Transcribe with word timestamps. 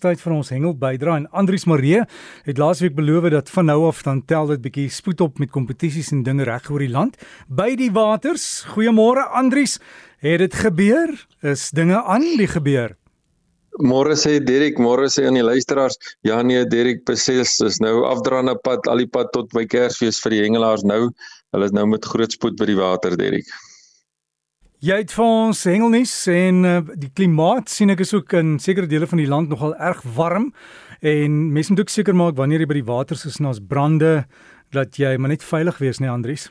tyd 0.00 0.20
vir 0.22 0.34
ons 0.34 0.50
hengel 0.52 0.74
bydra 0.80 1.16
en 1.20 1.26
Andrius 1.36 1.66
Maree 1.68 2.04
het 2.46 2.60
laasweek 2.60 2.96
beloof 2.96 3.28
dat 3.34 3.52
van 3.52 3.68
nou 3.70 3.84
af 3.88 4.02
dan 4.06 4.22
tel 4.24 4.50
dit 4.54 4.62
bietjie 4.64 4.88
spoed 4.90 5.20
op 5.20 5.38
met 5.38 5.52
kompetisies 5.52 6.12
en 6.14 6.24
dinge 6.26 6.48
reg 6.48 6.70
oor 6.70 6.82
die 6.82 6.90
land 6.90 7.18
by 7.48 7.74
die 7.76 7.90
waters. 7.92 8.64
Goeiemôre 8.74 9.28
Andrius. 9.36 9.78
Het 10.20 10.42
dit 10.42 10.54
gebeur? 10.64 11.14
Is 11.40 11.70
dinge 11.76 12.02
aan 12.02 12.24
die 12.36 12.48
gebeur? 12.48 12.96
Môre 13.78 14.16
sê 14.18 14.40
Derek, 14.42 14.80
môre 14.82 15.06
sê 15.08 15.28
aan 15.28 15.38
die 15.38 15.46
luisteraars, 15.46 15.96
ja 16.26 16.42
nee, 16.42 16.64
Derek 16.66 17.04
beses 17.08 17.54
is 17.64 17.78
nou 17.80 18.02
afdraande 18.08 18.56
pad 18.64 18.88
al 18.90 19.04
die 19.04 19.08
pad 19.08 19.30
tot 19.32 19.48
by 19.54 19.62
Kersfees 19.64 20.18
vir 20.24 20.34
die 20.34 20.42
hengelaars 20.42 20.82
nou. 20.84 21.06
Hulle 21.54 21.68
is 21.70 21.74
nou 21.76 21.86
met 21.88 22.04
groot 22.04 22.34
spoed 22.34 22.58
by 22.58 22.66
die 22.68 22.78
water, 22.78 23.16
Derek. 23.16 23.46
Jy 24.80 24.96
het 25.02 25.10
vir 25.12 25.26
ons 25.28 25.58
hengelnuus 25.68 26.12
en 26.32 26.60
uh, 26.64 26.78
die 26.96 27.10
klimaat 27.12 27.68
sien 27.68 27.92
ek 27.92 28.00
is 28.00 28.14
ook 28.16 28.32
in 28.38 28.54
sekere 28.64 28.88
dele 28.88 29.04
van 29.10 29.20
die 29.20 29.26
land 29.28 29.50
nogal 29.52 29.74
erg 29.76 29.98
warm 30.16 30.46
en 31.04 31.34
mense 31.52 31.74
moet 31.74 31.82
ook 31.82 31.92
seker 31.92 32.16
maak 32.16 32.38
wanneer 32.38 32.64
jy 32.64 32.68
by 32.70 32.78
die 32.78 32.86
water 32.86 33.20
is 33.28 33.36
en 33.42 33.50
ons 33.50 33.60
brande 33.60 34.22
dat 34.72 34.96
jy 34.96 35.10
maar 35.20 35.34
net 35.34 35.44
veilig 35.44 35.82
wees, 35.84 36.00
nee 36.00 36.08
Andries. 36.08 36.46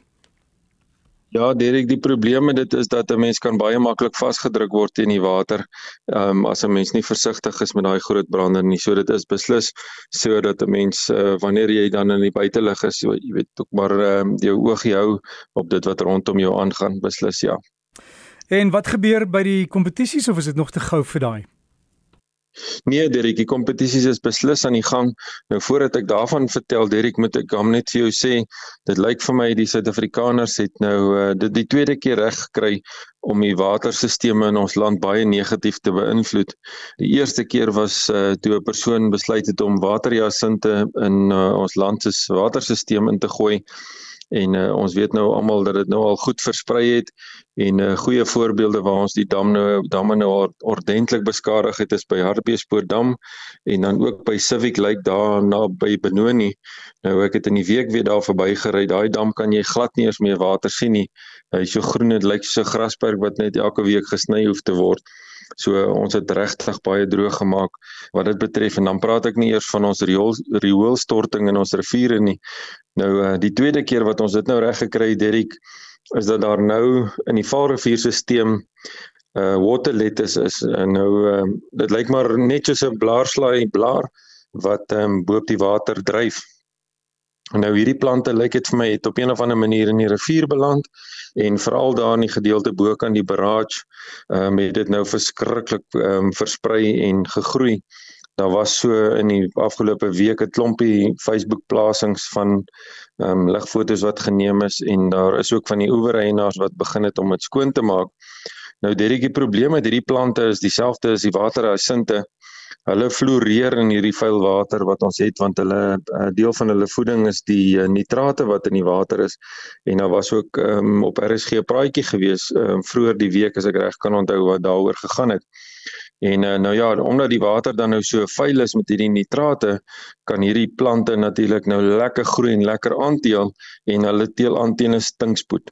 Ja, 1.34 1.48
Derek, 1.58 1.88
die 1.90 1.98
probleem 1.98 2.46
met 2.52 2.60
dit 2.62 2.76
is 2.78 2.92
dat 2.94 3.10
'n 3.10 3.20
mens 3.20 3.42
kan 3.42 3.58
baie 3.58 3.80
maklik 3.82 4.14
vasgedruk 4.14 4.78
word 4.78 5.02
in 5.02 5.10
die 5.10 5.22
water, 5.26 5.66
ehm 6.14 6.46
um, 6.46 6.46
as 6.46 6.64
'n 6.64 6.74
mens 6.74 6.94
nie 6.94 7.04
versigtig 7.10 7.62
is 7.62 7.74
met 7.74 7.84
daai 7.90 8.00
groot 8.00 8.30
brande 8.30 8.62
nie. 8.62 8.78
So 8.78 8.94
dit 8.94 9.10
is 9.10 9.26
beslis 9.26 9.72
sodat 10.10 10.62
'n 10.62 10.70
mens 10.70 11.10
uh, 11.10 11.34
wanneer 11.42 11.70
jy 11.70 11.90
dan 11.90 12.12
in 12.12 12.22
die 12.22 12.32
buitelug 12.32 12.84
is, 12.84 13.02
jy 13.02 13.34
weet 13.34 13.50
ook 13.58 13.72
maar 13.72 13.92
ehm 13.92 14.30
um, 14.30 14.38
jou 14.38 14.56
oog 14.70 14.84
hou 14.84 15.20
op 15.54 15.70
dit 15.70 15.86
wat 15.86 16.02
rondom 16.02 16.40
jou 16.40 16.54
aangaan, 16.62 17.00
beslis 17.02 17.42
ja. 17.42 17.58
En 18.50 18.72
wat 18.74 18.88
gebeur 18.90 19.28
by 19.30 19.44
die 19.46 19.64
kompetisies 19.70 20.28
of 20.28 20.38
is 20.42 20.50
dit 20.50 20.58
nog 20.58 20.72
te 20.74 20.82
gou 20.82 21.04
vir 21.06 21.22
daai? 21.22 21.42
Nee, 22.90 23.10
Derek, 23.14 23.36
die 23.38 23.46
kompetisies 23.46 24.08
is 24.10 24.20
beslis 24.26 24.64
aan 24.66 24.74
die 24.74 24.86
gang. 24.86 25.12
Nou 25.54 25.60
voordat 25.62 26.00
ek 26.00 26.08
daarvan 26.10 26.48
vertel, 26.50 26.90
Derek, 26.90 27.20
moet 27.22 27.38
ek 27.38 27.54
hom 27.54 27.70
net 27.76 27.94
vir 27.94 28.02
jou 28.02 28.10
sê, 28.16 28.32
dit 28.90 28.98
lyk 28.98 29.22
vir 29.22 29.38
my 29.38 29.48
die 29.60 29.68
Suid-Afrikaners 29.70 30.58
het 30.64 30.82
nou 30.84 30.98
uh, 31.14 31.28
dit 31.38 31.54
die 31.60 31.68
tweede 31.70 31.96
keer 32.02 32.18
reg 32.24 32.40
gekry 32.48 32.74
om 33.30 33.46
die 33.46 33.54
waterstelsels 33.60 34.50
in 34.50 34.58
ons 34.58 34.76
land 34.80 35.02
baie 35.04 35.28
negatief 35.30 35.78
te 35.86 35.94
beïnvloed. 35.94 36.56
Die 37.04 37.14
eerste 37.20 37.46
keer 37.46 37.70
was 37.76 38.08
uh, 38.10 38.34
toe 38.42 38.58
'n 38.58 38.66
persoon 38.66 39.14
besluit 39.14 39.46
het 39.46 39.62
om 39.62 39.78
waterjasinte 39.84 40.88
in 41.06 41.30
uh, 41.30 41.54
ons 41.54 41.76
land 41.76 42.02
se 42.02 42.34
waterstelsel 42.34 43.14
in 43.14 43.20
te 43.20 43.30
gooi 43.30 43.62
en 44.30 44.54
uh, 44.54 44.76
ons 44.78 44.94
weet 44.94 45.14
nou 45.18 45.26
almal 45.34 45.64
dat 45.66 45.80
dit 45.80 45.90
nou 45.90 46.04
al 46.12 46.18
goed 46.22 46.42
versprei 46.42 46.84
het 46.90 47.10
en 47.60 47.80
uh, 47.82 47.96
goeie 47.98 48.26
voorbeelde 48.26 48.82
waar 48.86 49.06
ons 49.06 49.16
die 49.18 49.26
dam 49.26 49.52
nou 49.56 49.82
damme 49.90 50.16
nou 50.20 50.30
ordentlik 50.62 51.26
beskadig 51.26 51.78
het 51.82 51.96
is 51.98 52.06
by 52.10 52.22
Hartbeespoortdam 52.22 53.16
en 53.74 53.88
dan 53.88 54.02
ook 54.06 54.22
by 54.28 54.38
Civic 54.38 54.78
Lake 54.78 55.02
daar 55.04 55.44
na 55.44 55.66
by 55.68 55.98
Benoni. 56.02 56.52
Nou 57.06 57.24
ek 57.26 57.40
het 57.40 57.50
in 57.50 57.58
die 57.60 57.66
week 57.66 57.92
weer 57.92 58.06
daar 58.08 58.22
verbygery. 58.24 58.86
Daai 58.90 59.10
dam 59.10 59.34
kan 59.34 59.54
jy 59.56 59.64
glad 59.66 59.96
nie 59.98 60.06
eens 60.08 60.22
meer 60.24 60.38
water 60.38 60.72
sien 60.72 60.94
nie. 60.96 61.08
Hy 61.56 61.64
is 61.66 61.74
so 61.74 61.82
groen 61.82 62.14
dit 62.14 62.24
lyk 62.24 62.46
so 62.46 62.62
'n 62.62 62.72
grasperk 62.72 63.20
wat 63.20 63.42
net 63.42 63.58
elke 63.58 63.84
week 63.84 64.08
gesny 64.14 64.46
hoef 64.46 64.62
te 64.62 64.78
word. 64.78 65.02
So 65.58 65.74
ons 65.94 66.14
het 66.14 66.32
regtig 66.32 66.78
baie 66.86 67.08
droog 67.08 67.38
gemaak 67.42 67.78
wat 68.14 68.26
dit 68.26 68.38
betref 68.38 68.78
en 68.78 68.86
dan 68.86 69.00
praat 69.00 69.26
ek 69.26 69.38
nie 69.38 69.52
eers 69.54 69.70
van 69.74 69.86
ons 69.90 70.02
riool 70.06 70.36
rioolstorting 70.64 71.50
in 71.50 71.58
ons 71.58 71.74
riviere 71.74 72.20
nie. 72.20 72.38
Nou 73.00 73.12
uh, 73.24 73.36
die 73.42 73.54
tweede 73.54 73.84
keer 73.84 74.06
wat 74.06 74.22
ons 74.22 74.34
dit 74.38 74.48
nou 74.48 74.60
reg 74.60 74.78
gekry 74.78 75.14
het, 75.14 75.20
Derrick, 75.20 75.56
is 76.18 76.26
dat 76.26 76.42
daar 76.42 76.62
nou 76.62 77.08
in 77.28 77.40
die 77.40 77.46
Vaalrivierstelsel 77.46 78.60
uh 79.38 79.58
water 79.62 79.94
lettuce 79.94 80.42
is 80.42 80.56
en 80.66 80.96
nou 80.98 81.10
uh, 81.30 81.44
dit 81.78 81.92
lyk 81.94 82.10
maar 82.10 82.32
net 82.38 82.66
soos 82.66 82.82
'n 82.84 82.98
blaarslaai 82.98 83.70
blaar 83.70 84.10
wat 84.66 84.92
ehm 84.92 85.20
um, 85.20 85.26
bo 85.26 85.38
op 85.38 85.48
die 85.48 85.58
water 85.58 86.02
dryf. 86.04 86.42
Nou 87.58 87.72
hierdie 87.74 87.98
plante 87.98 88.34
lyk 88.34 88.54
dit 88.54 88.68
vir 88.70 88.78
my 88.78 88.88
het 88.92 89.08
op 89.10 89.18
een 89.18 89.32
of 89.34 89.40
ander 89.42 89.58
manier 89.58 89.90
in 89.90 89.98
die 89.98 90.10
rivier 90.10 90.46
beland 90.48 90.86
en 91.34 91.58
veral 91.58 91.96
daar 91.98 92.14
in 92.20 92.28
die 92.28 92.34
gedeelte 92.34 92.74
bo 92.78 92.94
kan 92.96 93.16
die 93.18 93.26
barrage 93.26 93.82
ehm 94.28 94.54
um, 94.54 94.60
het 94.62 94.76
dit 94.78 94.90
nou 94.94 95.02
verskriklik 95.06 95.86
ehm 95.98 96.30
um, 96.30 96.34
versprei 96.34 96.94
en 97.08 97.26
gegroei. 97.28 97.80
Daar 98.38 98.54
was 98.54 98.78
so 98.80 99.16
in 99.18 99.34
die 99.34 99.50
afgelope 99.54 100.12
week 100.14 100.42
'n 100.42 100.50
klompie 100.50 101.14
Facebook 101.26 101.66
plasings 101.66 102.30
van 102.36 102.64
ehm 103.18 103.32
um, 103.32 103.50
ligfoto's 103.50 104.06
wat 104.06 104.20
geneem 104.20 104.62
is 104.62 104.80
en 104.82 105.10
daar 105.10 105.40
is 105.40 105.54
ook 105.54 105.68
van 105.68 105.80
die 105.80 105.92
oewereienaars 105.92 106.58
wat 106.58 106.78
begin 106.78 107.04
het 107.04 107.18
om 107.18 107.30
dit 107.30 107.42
skoon 107.42 107.72
te 107.72 107.82
maak. 107.82 108.10
Nou 108.80 108.96
dit 108.96 109.22
die 109.22 109.32
probleem 109.32 109.72
met 109.72 109.84
hierdie 109.84 110.06
plante 110.06 110.46
is 110.54 110.60
dieselfde 110.60 111.12
as 111.12 111.26
die 111.26 111.34
waterhyassinte 111.36 112.28
hulle 112.90 113.10
floreer 113.14 113.76
in 113.82 113.92
hierdie 113.94 114.16
vuil 114.16 114.40
water 114.44 114.86
wat 114.90 115.04
ons 115.08 115.20
het 115.24 115.40
want 115.42 115.60
hulle 115.62 115.82
eh, 115.98 116.30
deel 116.38 116.54
van 116.60 116.74
hulle 116.74 116.88
voeding 116.94 117.28
is 117.32 117.42
die 117.50 117.78
uh, 117.80 117.88
nitrate 117.88 118.46
wat 118.50 118.68
in 118.70 118.80
die 118.80 118.86
water 118.86 119.24
is 119.26 119.38
en 119.90 120.04
daar 120.04 120.12
was 120.14 120.32
ook 120.34 120.62
um, 120.64 121.04
op 121.08 121.22
RSG 121.24 121.60
'n 121.62 121.70
praatjie 121.72 122.06
gewees 122.12 122.50
um, 122.56 122.84
vroeër 122.84 123.18
die 123.18 123.32
week 123.32 123.58
as 123.58 123.70
ek 123.70 123.80
reg 123.84 123.98
kan 124.04 124.16
onthou 124.16 124.42
wat 124.46 124.64
daaroor 124.64 124.98
gegaan 124.98 125.36
het. 125.38 125.46
En 126.20 126.44
uh, 126.44 126.56
nou 126.60 126.76
ja, 126.76 126.90
omdat 127.02 127.30
die 127.30 127.40
water 127.40 127.76
dan 127.76 127.90
nou 127.96 128.02
so 128.04 128.26
vuil 128.28 128.60
is 128.60 128.76
met 128.76 128.90
hierdie 128.92 129.10
nitrate, 129.10 129.80
kan 130.28 130.42
hierdie 130.44 130.68
plante 130.68 131.16
natuurlik 131.16 131.66
nou 131.66 131.80
lekker 131.82 132.26
groei 132.26 132.54
en 132.54 132.66
lekker 132.68 132.98
aanteel 133.00 133.54
en 133.86 134.04
hulle 134.04 134.28
teel 134.34 134.60
aan 134.60 134.76
teen 134.76 134.96
'n 134.96 135.02
stinkspoed 135.02 135.72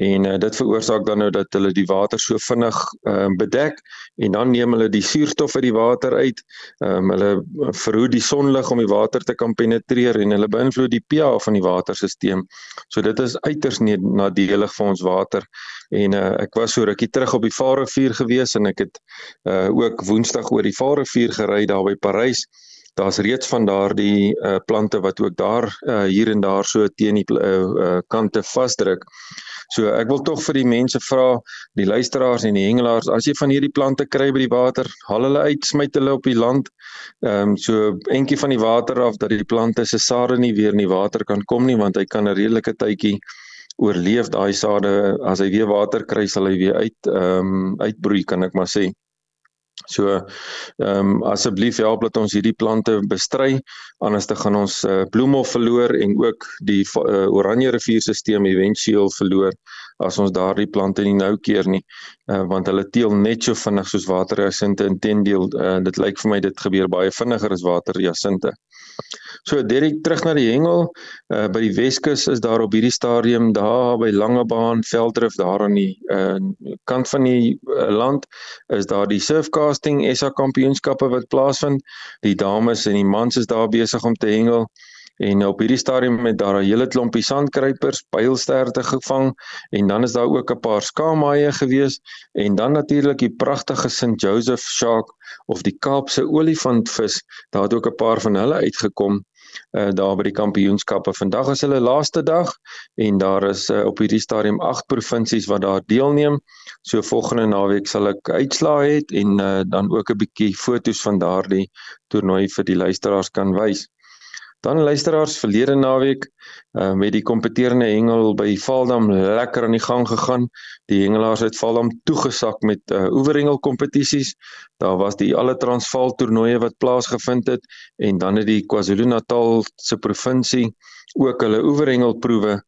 en 0.00 0.24
uh, 0.24 0.38
dit 0.40 0.56
veroorsaak 0.56 1.04
dan 1.06 1.20
nou 1.20 1.30
dat 1.30 1.52
hulle 1.52 1.72
die 1.76 1.86
water 1.88 2.20
so 2.20 2.40
vinnig 2.40 2.76
uh, 3.08 3.28
bedek 3.38 3.80
en 4.24 4.32
dan 4.32 4.50
neem 4.50 4.72
hulle 4.72 4.88
die 4.92 5.02
suurstof 5.04 5.56
uit 5.56 5.66
die 5.66 5.74
water 5.76 6.14
uit. 6.16 6.40
Um, 6.84 7.10
hulle 7.12 7.30
verhoed 7.76 8.14
die 8.14 8.22
sonlig 8.24 8.70
om 8.72 8.80
die 8.80 8.88
water 8.88 9.20
te 9.20 9.34
kan 9.34 9.54
penetreer 9.54 10.18
en 10.22 10.32
hulle 10.36 10.48
beïnvloed 10.48 10.92
die 10.92 11.04
pH 11.12 11.36
van 11.44 11.58
die 11.58 11.64
waterstelsel. 11.64 12.44
So 12.88 13.04
dit 13.04 13.20
is 13.20 13.36
uiters 13.44 13.80
nadelig 13.82 14.72
vir 14.76 14.86
ons 14.86 15.04
water. 15.04 15.46
En 15.92 16.16
uh, 16.16 16.26
ek 16.40 16.56
was 16.56 16.76
so 16.76 16.88
rukkie 16.88 17.10
terug 17.12 17.34
op 17.36 17.44
die 17.44 17.54
Vaalrivier 17.54 18.16
gewees 18.16 18.56
en 18.56 18.70
ek 18.72 18.86
het 18.86 19.00
uh, 19.48 19.68
ook 19.68 20.04
Woensdag 20.08 20.50
oor 20.52 20.64
die 20.64 20.76
Vaalrivier 20.76 21.32
gery 21.36 21.64
daar 21.68 21.84
by 21.84 21.98
Parys 22.00 22.46
daar's 22.94 23.18
reeds 23.24 23.48
van 23.48 23.64
daardie 23.64 24.32
uh, 24.40 24.56
plante 24.66 25.00
wat 25.00 25.20
ook 25.20 25.36
daar 25.36 25.68
uh, 25.80 26.02
hier 26.02 26.30
en 26.30 26.40
daar 26.40 26.64
so 26.64 26.86
teen 26.94 27.14
die 27.14 27.24
uh, 27.32 27.60
uh, 27.60 27.98
kante 28.12 28.42
vasdruk. 28.42 29.04
So 29.72 29.88
ek 29.96 30.10
wil 30.12 30.20
tog 30.20 30.42
vir 30.44 30.58
die 30.60 30.66
mense 30.68 31.00
vra, 31.00 31.38
die 31.80 31.86
luisteraars 31.88 32.44
en 32.44 32.58
die 32.58 32.66
hengelaars, 32.66 33.08
as 33.08 33.24
jy 33.24 33.32
van 33.38 33.54
hierdie 33.54 33.72
plante 33.72 34.04
kry 34.04 34.28
by 34.34 34.42
die 34.44 34.50
water, 34.52 34.88
haal 35.08 35.24
hulle 35.24 35.46
uit, 35.48 35.64
smyt 35.64 35.96
hulle 35.96 36.18
op 36.18 36.28
die 36.28 36.36
land. 36.36 36.68
Ehm 37.24 37.54
um, 37.54 37.56
so 37.56 37.94
entjie 38.12 38.36
van 38.40 38.52
die 38.52 38.60
water 38.60 39.00
af 39.06 39.16
dat 39.22 39.32
die 39.32 39.48
plante 39.48 39.86
se 39.88 39.98
sade 39.98 40.36
nie 40.38 40.52
weer 40.58 40.76
in 40.76 40.84
die 40.84 40.90
water 40.90 41.24
kan 41.24 41.44
kom 41.48 41.64
nie 41.66 41.78
want 41.80 41.96
hy 41.96 42.04
kan 42.04 42.28
'n 42.28 42.36
redelike 42.36 42.76
tydjie 42.76 43.16
oorleef 43.80 44.28
daai 44.28 44.52
sade 44.52 45.16
as 45.24 45.40
hy 45.40 45.48
weer 45.50 45.66
water 45.66 46.04
kry 46.04 46.26
sal 46.26 46.46
hy 46.46 46.58
weer 46.60 46.76
uit 46.76 47.08
ehm 47.08 47.54
um, 47.54 47.80
uitbroei 47.80 48.24
kan 48.24 48.44
ek 48.44 48.54
maar 48.54 48.68
sê. 48.68 48.90
So 49.86 50.16
ehm 50.16 51.12
um, 51.12 51.22
asseblief 51.28 51.78
help 51.82 52.02
dat 52.06 52.16
ons 52.16 52.32
hierdie 52.36 52.56
plante 52.56 52.98
bestry 53.08 53.60
anders 53.98 54.26
te 54.26 54.36
gaan 54.36 54.56
ons 54.56 54.82
uh, 54.84 55.02
bloemhof 55.10 55.54
verloor 55.56 55.94
en 55.94 56.16
ook 56.18 56.46
die 56.68 56.82
uh, 56.82 57.26
Oranje 57.30 57.70
rivierstelsel 57.70 58.46
éventueel 58.50 59.10
verloor 59.18 59.54
as 60.02 60.18
ons 60.18 60.32
daardie 60.34 60.66
plante 60.66 61.04
nie 61.06 61.14
nou 61.14 61.36
keer 61.38 61.68
nie 61.68 61.82
uh, 62.30 62.42
want 62.50 62.68
hulle 62.70 62.84
teel 62.94 63.14
net 63.16 63.46
so 63.46 63.54
vinnig 63.58 63.88
soos 63.90 64.08
waterjasinte 64.10 64.86
intendeel 64.88 65.48
uh, 65.58 65.78
dit 65.84 66.00
lyk 66.02 66.20
vir 66.22 66.34
my 66.34 66.40
dit 66.44 66.66
gebeur 66.66 66.90
baie 66.92 67.10
vinniger 67.14 67.54
as 67.54 67.64
waterjasinte. 67.66 68.52
So 69.48 69.62
Derek 69.66 70.02
terug 70.04 70.22
na 70.26 70.34
die 70.38 70.50
hengel 70.50 70.84
uh, 71.32 71.48
by 71.50 71.62
die 71.64 71.72
Weskus 71.74 72.28
is 72.30 72.42
daar 72.44 72.62
op 72.62 72.74
hierdie 72.76 72.92
stadium 72.94 73.50
daar 73.56 73.96
by 73.98 74.12
Langebaan 74.14 74.84
Veldrif 74.86 75.34
daar 75.40 75.64
aan 75.66 75.74
die 75.78 75.96
uh, 76.14 76.38
kant 76.90 77.10
van 77.10 77.26
die 77.26 77.56
uh, 77.56 77.88
land 77.90 78.28
is 78.76 78.86
daar 78.90 79.08
die 79.10 79.20
surfcasting 79.82 80.16
SA 80.16 80.30
kampioenskappe 80.30 81.08
wat 81.10 81.28
plaasvind. 81.28 81.82
Die 82.22 82.34
dames 82.34 82.86
en 82.86 82.94
die 82.94 83.04
mans 83.04 83.36
is 83.36 83.46
daar 83.46 83.68
besig 83.68 84.04
om 84.04 84.14
te 84.14 84.28
hengel. 84.28 84.68
En 85.18 85.44
op 85.46 85.60
hierdie 85.60 85.78
stadium 85.78 86.24
het 86.26 86.38
daar 86.38 86.60
'n 86.60 86.64
hele 86.64 86.86
klompie 86.86 87.22
sandkruipers, 87.22 88.02
pylsterte 88.10 88.82
gevang 88.82 89.34
en 89.70 89.86
dan 89.86 90.02
is 90.02 90.12
daar 90.12 90.26
ook 90.26 90.50
'n 90.50 90.60
paar 90.60 90.82
skaamhaie 90.82 91.52
gewees 91.52 92.00
en 92.32 92.54
dan 92.54 92.72
natuurlik 92.72 93.18
die 93.18 93.34
pragtige 93.36 93.88
St 93.88 94.20
Joseph 94.20 94.62
shark 94.62 95.06
of 95.46 95.62
die 95.62 95.76
Kaapse 95.78 96.22
olifantvis. 96.22 97.22
Daar 97.50 97.62
het 97.62 97.74
ook 97.74 97.86
'n 97.86 97.94
paar 97.94 98.20
van 98.20 98.34
hulle 98.34 98.54
uitgekom 98.54 99.24
uh 99.78 99.90
daar 99.92 100.16
by 100.16 100.26
die 100.28 100.36
kampioenskappe. 100.36 101.14
Vandag 101.16 101.52
is 101.54 101.64
hulle 101.66 101.80
laaste 101.80 102.22
dag 102.22 102.52
en 102.96 103.18
daar 103.18 103.48
is 103.50 103.68
uh, 103.70 103.84
op 103.86 103.98
hierdie 103.98 104.20
stadium 104.20 104.60
8 104.60 104.86
provinsies 104.86 105.48
wat 105.50 105.62
daar 105.66 105.82
deelneem. 105.86 106.40
So 106.82 107.02
volgende 107.02 107.46
naweek 107.46 107.86
sal 107.86 108.12
ek 108.12 108.28
uitslae 108.28 108.90
hê 108.90 109.00
en 109.22 109.38
uh 109.40 109.62
dan 109.66 109.90
ook 109.92 110.10
'n 110.10 110.20
bietjie 110.24 110.52
foto's 110.56 111.02
van 111.02 111.18
daardie 111.18 111.70
toernooi 112.08 112.48
vir 112.48 112.64
die 112.64 112.76
luisteraars 112.76 113.30
kan 113.30 113.54
wys. 113.56 113.88
Dan 114.62 114.78
luisteraars 114.86 115.38
verlede 115.42 115.74
naweek 115.74 116.28
uh, 116.78 116.92
met 116.94 117.10
die 117.16 117.22
kompeterende 117.26 117.88
hengel 117.90 118.28
by 118.38 118.52
Valdam 118.62 119.08
lekker 119.10 119.64
aan 119.66 119.74
die 119.74 119.82
gang 119.82 120.04
gegaan. 120.06 120.44
Die 120.86 121.00
hengelaars 121.02 121.42
het 121.42 121.58
Valdam 121.58 121.90
toegesak 122.06 122.62
met 122.62 122.94
uh, 122.94 123.08
oeverhengel 123.10 123.58
kompetisies. 123.58 124.36
Daar 124.78 125.00
was 125.00 125.18
die 125.18 125.32
alle 125.34 125.56
Transvaal 125.58 126.14
toernooie 126.14 126.60
wat 126.62 126.78
plaasgevind 126.78 127.50
het 127.50 127.66
en 127.98 128.22
dan 128.22 128.38
het 128.38 128.46
die 128.46 128.62
KwaZulu-Natal 128.62 129.64
se 129.82 129.98
provinsie 129.98 130.68
ook 131.18 131.42
hulle 131.42 131.58
oeverhengelproewe 131.66 132.60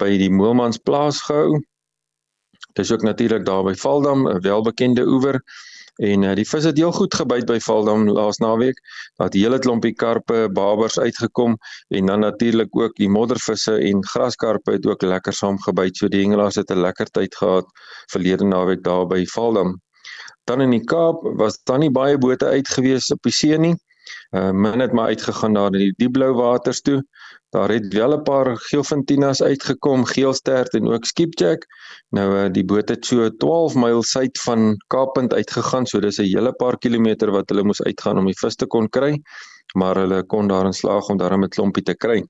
by 0.00 0.08
die 0.24 0.30
Moelmans 0.32 0.80
plaas 0.80 1.20
gehou. 1.28 1.60
Dis 2.80 2.94
ook 2.96 3.04
natuurlik 3.04 3.44
daar 3.44 3.68
by 3.68 3.76
Valdam, 3.76 4.24
'n 4.24 4.40
welbekende 4.40 5.04
oewer. 5.04 5.42
En 6.00 6.22
uh, 6.22 6.34
die 6.34 6.46
vis 6.48 6.64
het 6.64 6.76
heel 6.76 6.92
goed 6.92 7.14
gebyt 7.14 7.44
by 7.46 7.58
Valdam 7.60 8.06
laas 8.08 8.38
naweek. 8.40 8.78
Daar 9.16 9.26
het 9.28 9.34
'n 9.34 9.44
hele 9.44 9.58
klompie 9.58 9.94
karpe, 9.94 10.48
babers 10.52 10.98
uitgekom 10.98 11.56
en 11.88 12.06
dan 12.06 12.20
natuurlik 12.20 12.76
ook 12.76 12.94
die 12.96 13.08
moddervisse 13.08 13.76
en 13.76 14.04
graskarpe 14.06 14.72
het 14.72 14.86
ook 14.86 15.02
lekker 15.02 15.32
saam 15.32 15.58
gebyt. 15.60 15.96
So 15.96 16.08
die 16.08 16.20
hengelaars 16.20 16.54
het 16.54 16.70
'n 16.70 16.80
lekker 16.80 17.06
tyd 17.06 17.34
gehad 17.34 17.66
verlede 18.10 18.44
naweek 18.44 18.82
daar 18.82 19.06
by 19.06 19.24
Valdam. 19.26 19.80
Dan 20.44 20.60
in 20.60 20.70
die 20.70 20.84
Kaap 20.84 21.20
was 21.36 21.60
daar 21.62 21.78
nie 21.78 21.90
baie 21.90 22.18
bote 22.18 22.46
uit 22.46 22.68
gewees 22.68 23.10
op 23.10 23.22
die 23.22 23.32
see 23.32 23.58
nie. 23.58 23.76
Uh 24.30 24.50
min 24.50 24.80
het 24.80 24.92
maar 24.92 25.06
uitgegaan 25.06 25.54
daar 25.54 25.72
in 25.72 25.78
die 25.78 25.94
diepblou 25.96 26.32
waters 26.34 26.80
toe. 26.80 27.02
Daar 27.52 27.68
het 27.68 27.92
wel 27.94 28.12
'n 28.16 28.22
paar 28.22 28.56
geelfintinas 28.56 29.42
uitgekom, 29.42 30.04
geelstert 30.04 30.74
en 30.74 30.88
ook 30.88 31.04
skipjack. 31.04 31.66
Nou 32.10 32.28
uh, 32.36 32.52
die 32.52 32.64
boot 32.64 32.88
het 32.88 33.04
so 33.04 33.28
12 33.36 33.74
myl 33.74 34.02
suid 34.02 34.40
van 34.40 34.76
Kaappunt 34.86 35.34
uitgegaan, 35.34 35.86
so 35.86 36.00
dis 36.00 36.18
'n 36.18 36.32
hele 36.32 36.52
paar 36.52 36.78
kilometer 36.78 37.30
wat 37.30 37.48
hulle 37.48 37.64
moes 37.64 37.82
uitgaan 37.82 38.18
om 38.18 38.26
die 38.26 38.38
vis 38.40 38.56
te 38.56 38.66
kon 38.66 38.88
kry, 38.88 39.20
maar 39.74 39.96
hulle 39.96 40.22
kon 40.22 40.48
daarin 40.48 40.72
slaag 40.72 41.08
om 41.08 41.16
daarmee 41.16 41.46
'n 41.46 41.56
klompie 41.56 41.82
te 41.82 41.94
kry. 41.94 42.24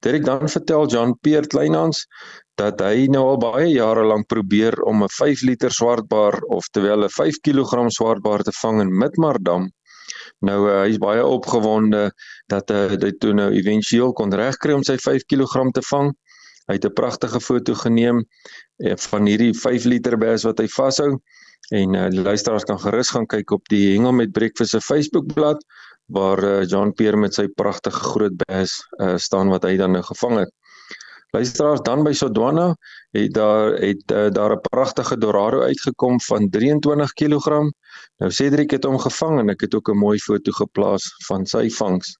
Derek 0.00 0.24
dan 0.24 0.48
vertel 0.48 0.86
John 0.86 1.18
Peer 1.20 1.46
Kleinhans 1.46 2.06
dat 2.54 2.80
hy 2.80 3.06
nou 3.10 3.24
al 3.32 3.38
baie 3.38 3.66
jare 3.70 4.04
lank 4.04 4.26
probeer 4.26 4.82
om 4.82 5.02
'n 5.02 5.08
5 5.08 5.42
liter 5.42 5.70
swartbaar 5.70 6.40
of 6.56 6.68
terwyl 6.70 7.04
'n 7.04 7.10
5 7.10 7.40
kg 7.40 7.90
swartbaar 7.90 8.42
te 8.42 8.52
vang 8.52 8.80
in 8.80 8.98
Midmardam 8.98 9.70
Nou 10.46 10.58
uh, 10.68 10.80
hy 10.84 10.92
is 10.94 11.00
baie 11.02 11.24
opgewonde 11.24 12.10
dat 12.52 12.70
uh, 12.70 12.86
hy 12.92 13.12
toe 13.18 13.34
nou 13.34 13.48
éventueel 13.50 14.12
kon 14.14 14.34
regkry 14.34 14.76
om 14.76 14.84
sy 14.86 14.98
5 15.02 15.26
kg 15.26 15.70
te 15.74 15.82
vang. 15.90 16.12
Hy 16.68 16.76
het 16.76 16.84
'n 16.86 16.94
pragtige 16.94 17.40
foto 17.40 17.74
geneem 17.74 18.22
uh, 18.22 18.96
van 19.10 19.26
hierdie 19.26 19.54
5 19.54 19.84
liter 19.84 20.18
bes 20.18 20.44
wat 20.46 20.60
hy 20.60 20.68
vashou 20.68 21.18
en 21.74 21.94
uh, 21.94 22.08
die 22.08 22.22
luisteraars 22.22 22.64
kan 22.64 22.78
gerus 22.80 23.10
gaan 23.10 23.26
kyk 23.26 23.50
op 23.50 23.64
die 23.68 23.92
Hengel 23.92 24.12
met 24.12 24.32
Breakfast 24.32 24.70
se 24.70 24.80
Facebookblad 24.80 25.64
waar 26.08 26.40
uh, 26.44 26.64
John 26.64 26.92
Pierre 26.92 27.16
met 27.20 27.34
sy 27.34 27.48
pragtige 27.48 28.00
groot 28.00 28.36
bes 28.46 28.78
uh, 29.02 29.16
staan 29.16 29.50
wat 29.52 29.66
hy 29.68 29.76
dan 29.76 29.92
nou 29.92 30.02
gevang 30.02 30.38
het. 30.44 30.52
Luisteraars 31.30 31.82
dan 31.84 32.02
by 32.04 32.12
Sodwana 32.16 32.70
het 33.12 33.34
daar 33.36 33.74
het 33.76 34.12
uh, 34.12 34.28
daar 34.32 34.54
'n 34.56 34.60
pragtige 34.60 35.18
dorado 35.18 35.60
uitgekom 35.60 36.20
van 36.20 36.48
23 36.50 37.12
kg. 37.12 37.46
Nou 38.16 38.30
Cedric 38.30 38.70
het 38.70 38.84
hom 38.84 38.98
gevang 38.98 39.38
en 39.38 39.48
ek 39.48 39.60
het 39.60 39.74
ook 39.74 39.90
'n 39.90 39.96
mooi 39.96 40.18
foto 40.18 40.52
geplaas 40.52 41.14
van 41.26 41.46
sy 41.46 41.70
vangs. 41.70 42.16